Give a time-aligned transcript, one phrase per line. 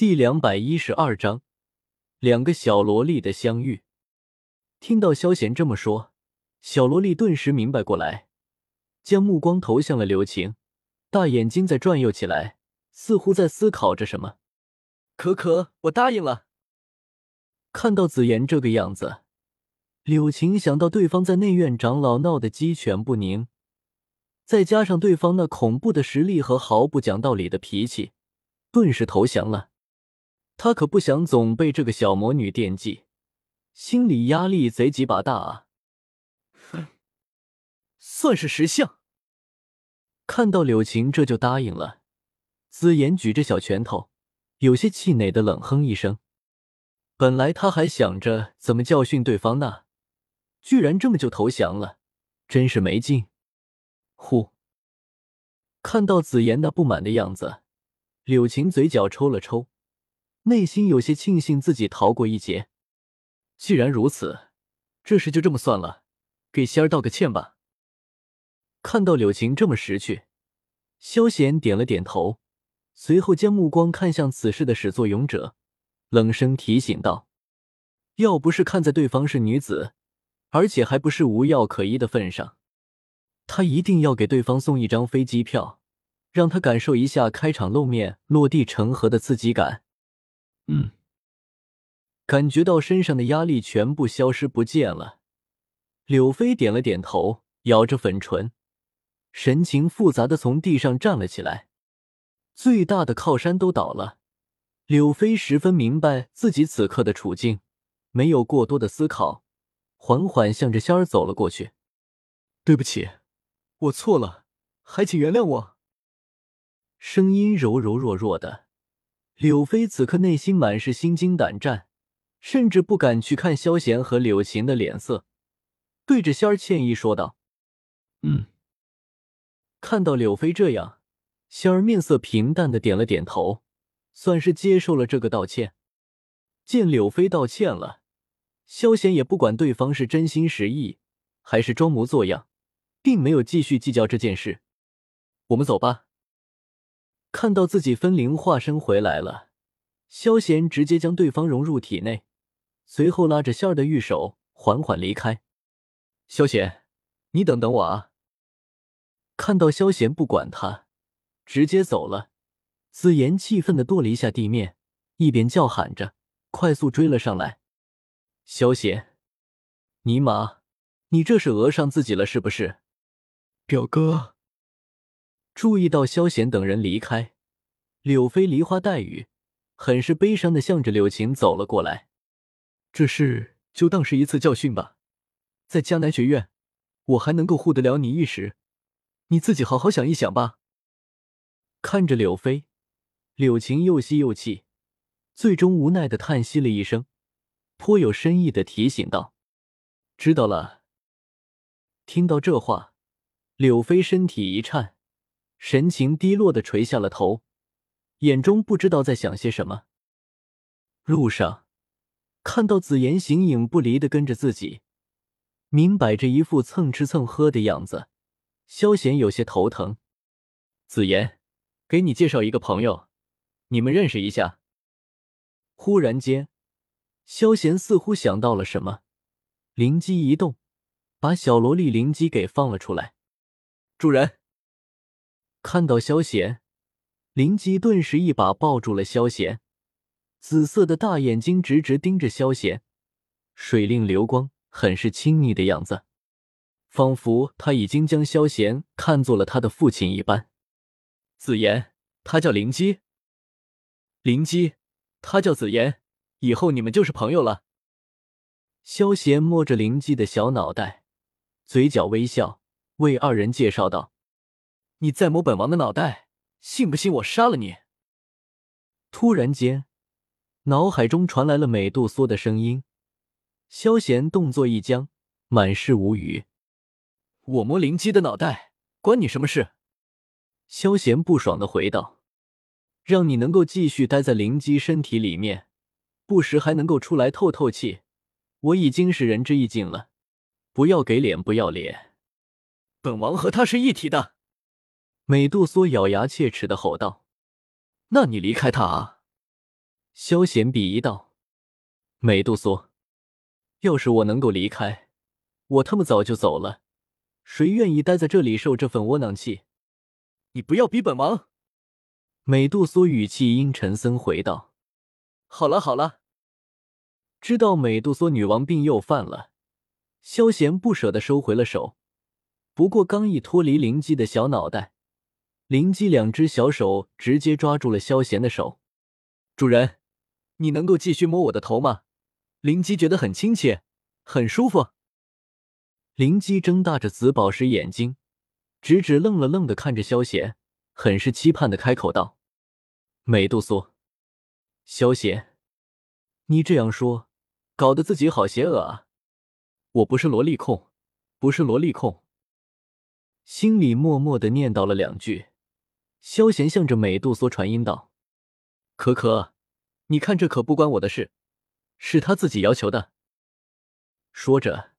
[0.00, 1.42] 第两百一十二章，
[2.20, 3.82] 两个小萝莉的相遇。
[4.80, 6.14] 听到萧贤这么说，
[6.62, 8.26] 小萝莉顿时明白过来，
[9.02, 10.54] 将目光投向了柳晴，
[11.10, 12.56] 大眼睛在转悠起来，
[12.90, 14.36] 似乎在思考着什么。
[15.18, 16.46] 可可，我答应了。
[17.70, 19.18] 看到紫妍这个样子，
[20.04, 23.48] 柳晴想到对方在内院长老闹得鸡犬不宁，
[24.46, 28.12] 再加上对方那恐怖的实力和毫不讲道理的脾气，
[28.72, 29.68] 顿时投降了。
[30.62, 33.04] 他可不想总被这个小魔女惦记，
[33.72, 35.66] 心理压力贼鸡巴大啊！
[36.70, 36.88] 哼，
[37.98, 38.98] 算是识相。
[40.26, 42.02] 看到柳晴这就答应了，
[42.68, 44.10] 紫妍举着小拳头，
[44.58, 46.18] 有些气馁的冷哼一声。
[47.16, 49.84] 本来他还想着怎么教训对方呢，
[50.60, 51.96] 居然这么就投降了，
[52.46, 53.28] 真是没劲。
[54.14, 54.50] 呼！
[55.80, 57.62] 看到紫妍那不满的样子，
[58.24, 59.66] 柳晴嘴角抽了抽。
[60.44, 62.68] 内心有些庆幸自己逃过一劫。
[63.58, 64.48] 既然如此，
[65.04, 66.02] 这事就这么算了，
[66.50, 67.56] 给仙儿道个歉吧。
[68.82, 70.22] 看到柳晴这么识趣，
[70.98, 72.40] 萧贤点了点头，
[72.94, 75.54] 随后将目光看向此事的始作俑者，
[76.08, 77.28] 冷声提醒道
[78.16, 79.92] ：“要不是看在对方是女子，
[80.48, 82.56] 而且还不是无药可医的份上，
[83.46, 85.78] 他一定要给对方送一张飞机票，
[86.32, 89.82] 让他感受一下开场露面、落地成盒的刺激感。”
[90.72, 90.92] 嗯，
[92.26, 95.18] 感觉到身上的压力全部消失不见了。
[96.06, 98.52] 柳飞点了点头，咬着粉唇，
[99.32, 101.66] 神情复杂的从地上站了起来。
[102.54, 104.18] 最大的靠山都倒了，
[104.86, 107.58] 柳飞十分明白自己此刻的处境，
[108.12, 109.42] 没有过多的思考，
[109.96, 111.72] 缓缓向着仙儿走了过去。
[112.62, 113.10] 对不起，
[113.78, 114.44] 我错了，
[114.82, 115.76] 还请原谅我。
[116.98, 118.69] 声音柔柔弱弱的。
[119.40, 121.86] 柳飞此刻内心满是心惊胆战，
[122.40, 125.24] 甚至不敢去看萧贤和柳晴的脸色，
[126.04, 127.38] 对着仙儿歉意说道
[128.20, 128.48] ：“嗯。”
[129.80, 130.98] 看到柳飞这样，
[131.48, 133.62] 仙儿面色平淡的点了点头，
[134.12, 135.72] 算是接受了这个道歉。
[136.66, 138.02] 见柳飞道歉了，
[138.66, 140.98] 萧贤也不管对方是真心实意
[141.40, 142.46] 还是装模作样，
[143.00, 144.60] 并没有继续计较这件事。
[145.46, 146.04] 我们走吧。
[147.32, 149.48] 看到自己分灵化身回来了，
[150.08, 152.24] 萧贤直接将对方融入体内，
[152.84, 155.40] 随后拉着仙儿的玉手缓缓离开。
[156.26, 156.82] 萧贤，
[157.30, 158.10] 你等等我啊！
[159.36, 160.86] 看到萧贤不管他，
[161.46, 162.30] 直接走了，
[162.90, 164.76] 紫妍气愤的跺了一下地面，
[165.16, 166.14] 一边叫喊着，
[166.50, 167.60] 快速追了上来。
[168.44, 169.16] 萧贤，
[170.02, 170.58] 尼玛，
[171.10, 172.80] 你这是讹上自己了是不是？
[173.66, 174.34] 表哥。
[175.60, 177.34] 注意到萧贤等人离开，
[178.00, 179.26] 柳飞梨花带雨，
[179.76, 182.08] 很是悲伤的向着柳晴走了过来。
[182.94, 184.96] 这事就当是一次教训吧，
[185.66, 186.48] 在江南学院，
[187.04, 188.56] 我还能够护得了你一时，
[189.26, 190.58] 你自己好好想一想吧。
[191.82, 192.64] 看着柳飞，
[193.34, 194.64] 柳晴又吸又气，
[195.34, 197.04] 最终无奈的叹息了一声，
[197.76, 199.34] 颇有深意的提醒道
[200.16, 200.80] ：“知道了。”
[202.06, 202.94] 听到这话，
[203.56, 204.96] 柳飞身体一颤。
[205.60, 207.42] 神情低落的垂下了头，
[208.20, 209.82] 眼中不知道在想些什么。
[211.04, 211.66] 路上
[212.42, 214.80] 看到紫妍形影不离的跟着自己，
[215.68, 218.08] 明摆着一副蹭吃蹭喝的样子，
[218.66, 219.98] 萧贤有些头疼。
[220.86, 221.38] 紫妍，
[221.86, 223.08] 给你介绍一个朋友，
[223.68, 224.58] 你们认识一下。
[225.74, 226.48] 忽然间，
[227.26, 229.02] 萧贤似乎想到了什么，
[229.74, 230.56] 灵机一动，
[231.18, 233.12] 把小萝莉灵机给放了出来。
[233.98, 234.39] 主人。
[235.72, 236.60] 看到萧贤，
[237.32, 239.60] 灵姬顿时一把抱住了萧贤，
[240.40, 242.82] 紫色的大眼睛直直盯着萧贤，
[243.54, 246.02] 水令流光，很是亲昵的样子，
[246.88, 250.48] 仿佛他已经将萧贤看作了他的父亲一般。
[251.38, 251.92] 紫妍，
[252.24, 252.98] 他叫灵姬。
[254.22, 254.74] 灵姬，
[255.22, 256.00] 他叫紫妍，
[256.40, 257.62] 以后你们就是朋友了。
[258.82, 261.04] 萧贤摸着灵姬的小脑袋，
[261.64, 262.60] 嘴角微笑，
[262.96, 264.12] 为二人介绍道。
[265.02, 266.28] 你再摸本王的脑袋，
[266.60, 267.76] 信不信我杀了你？
[269.10, 269.86] 突然间，
[270.64, 272.84] 脑海中传来了美杜莎的声音。
[273.70, 275.08] 萧贤动作一僵，
[275.48, 276.44] 满是无语。
[277.40, 279.70] 我摸灵姬的脑袋，关你什么事？
[280.68, 282.20] 萧贤不爽的回道
[283.02, 285.66] ：“让你能够继续待在灵姬身体里面，
[286.26, 288.00] 不时还能够出来透透气，
[288.60, 290.10] 我已经是仁至义尽了。
[290.74, 292.12] 不要给脸不要脸！
[293.00, 294.34] 本王和他是一体的。”
[295.30, 297.24] 美杜莎咬牙切齿的吼道
[298.10, 299.20] ：“那你离开他啊！”
[300.12, 301.32] 萧贤鄙夷道
[302.18, 302.90] ：“美杜莎，
[303.82, 305.08] 要是我能够离开，
[305.68, 306.80] 我他妈早就走了。
[307.44, 309.60] 谁愿意待在这里受这份窝囊气？”
[310.50, 311.46] 你不要逼本王！
[312.42, 314.72] 美杜莎语气阴沉，森回道
[315.46, 316.18] ：“好了好了。”
[317.40, 319.52] 知道美杜莎女王病又犯了，
[320.22, 321.96] 萧贤不舍得收回了手。
[322.74, 324.92] 不过刚一脱离灵姬的小脑袋，
[325.70, 328.80] 灵姬两只小手直接抓住了萧贤的手。
[329.54, 330.00] 主人，
[330.56, 332.02] 你能够继续摸我的头吗？
[332.60, 333.84] 灵姬觉得很亲切，
[334.24, 334.88] 很舒服。
[336.16, 338.16] 灵姬睁大着紫宝石眼睛，
[338.82, 340.56] 直直愣了愣的看着萧贤，
[340.92, 342.36] 很是期盼的开口道
[343.22, 343.92] ：“美杜莎，
[344.84, 345.54] 萧贤，
[346.46, 347.28] 你这样说。”
[347.78, 349.06] 搞得自己好邪恶啊！
[349.92, 350.88] 我不是萝莉控，
[351.38, 352.24] 不是萝莉控。
[353.44, 355.46] 心里默默的念叨了两句，
[356.20, 358.10] 萧贤向着美杜莎传音道
[358.96, 359.54] ：“可可，
[360.06, 361.30] 你看这可不关我的事，
[361.96, 363.10] 是他自己要求的。”
[364.32, 364.92] 说着，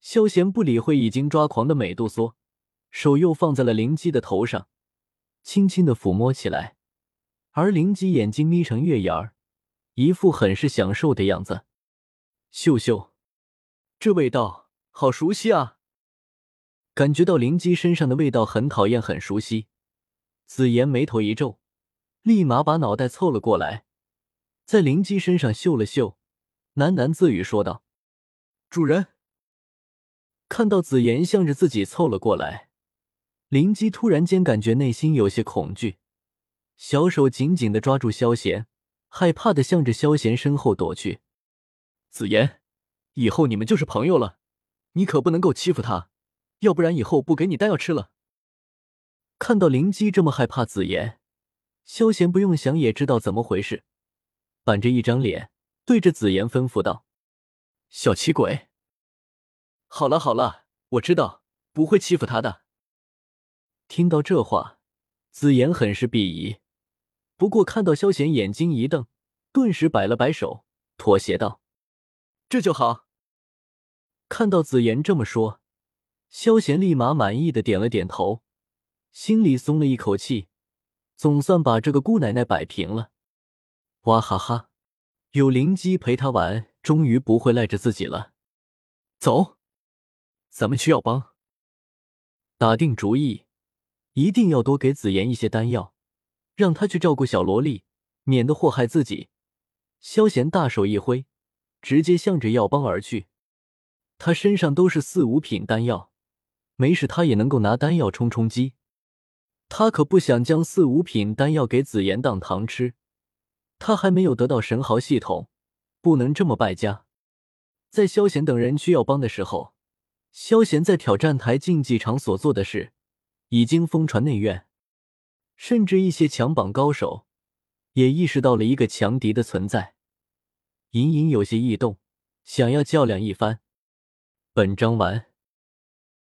[0.00, 2.34] 萧贤不理会已经抓狂的美杜莎，
[2.90, 4.68] 手又放在了灵姬的头上，
[5.42, 6.76] 轻轻的抚摸起来，
[7.50, 9.34] 而灵姬眼睛眯成月牙儿，
[9.94, 11.64] 一副很是享受的样子。
[12.50, 13.12] 秀秀，
[13.98, 15.78] 这味道好熟悉啊！
[16.94, 19.68] 感觉到灵姬身上的味道很讨厌，很熟悉。
[20.54, 21.58] 紫妍眉头一皱，
[22.20, 23.86] 立马把脑袋凑了过来，
[24.66, 26.18] 在灵姬身上嗅了嗅，
[26.74, 27.82] 喃喃自语说道
[28.68, 29.06] ：“主人。”
[30.50, 32.68] 看到紫妍向着自己凑了过来，
[33.48, 35.96] 灵姬突然间感觉内心有些恐惧，
[36.76, 38.66] 小手紧紧的抓住萧贤，
[39.08, 41.20] 害怕的向着萧贤身后躲去。
[42.10, 42.60] 紫妍，
[43.14, 44.36] 以后你们就是朋友了，
[44.92, 46.10] 你可不能够欺负他，
[46.58, 48.10] 要不然以后不给你丹药吃了。
[49.42, 51.18] 看到灵姬这么害怕紫妍，
[51.84, 53.82] 萧贤不用想也知道怎么回事，
[54.62, 55.50] 板着一张脸
[55.84, 57.04] 对着紫妍吩咐道
[57.90, 58.68] ：“小气鬼，
[59.88, 61.42] 好了好了，我知道
[61.72, 62.62] 不会欺负他的。”
[63.88, 64.78] 听到这话，
[65.32, 66.58] 紫妍很是鄙夷，
[67.36, 69.08] 不过看到萧贤眼睛一瞪，
[69.50, 70.64] 顿时摆了摆手，
[70.96, 71.60] 妥协道。
[72.48, 73.08] 这就好。
[74.28, 75.60] 看到紫妍这么说，
[76.30, 78.44] 萧贤立马满意的点了点头，
[79.12, 80.48] 心里松了一口气，
[81.16, 83.10] 总算把这个姑奶奶摆平了。
[84.02, 84.70] 哇哈哈，
[85.32, 88.32] 有灵姬陪他玩，终于不会赖着自己了。
[89.18, 89.58] 走，
[90.50, 91.30] 咱们去药帮。
[92.58, 93.44] 打定主意，
[94.14, 95.94] 一定要多给紫妍一些丹药，
[96.56, 97.84] 让她去照顾小萝莉，
[98.24, 99.28] 免得祸害自己。
[100.00, 101.26] 萧贤大手一挥。
[101.82, 103.26] 直接向着药帮而去，
[104.16, 106.12] 他身上都是四五品丹药，
[106.76, 108.74] 没事他也能够拿丹药充充饥。
[109.74, 112.92] 他可不想将四五品丹药给紫妍当糖吃，
[113.78, 115.48] 他还没有得到神豪系统，
[116.02, 117.06] 不能这么败家。
[117.88, 119.72] 在萧贤等人去药帮的时候，
[120.30, 122.92] 萧贤在挑战台竞技场所做的事
[123.48, 124.66] 已经疯传内院，
[125.56, 127.24] 甚至一些强榜高手
[127.94, 129.94] 也意识到了一个强敌的存在。
[130.90, 131.98] 隐隐有些异动，
[132.44, 133.60] 想要较量一番。
[134.52, 135.31] 本章完。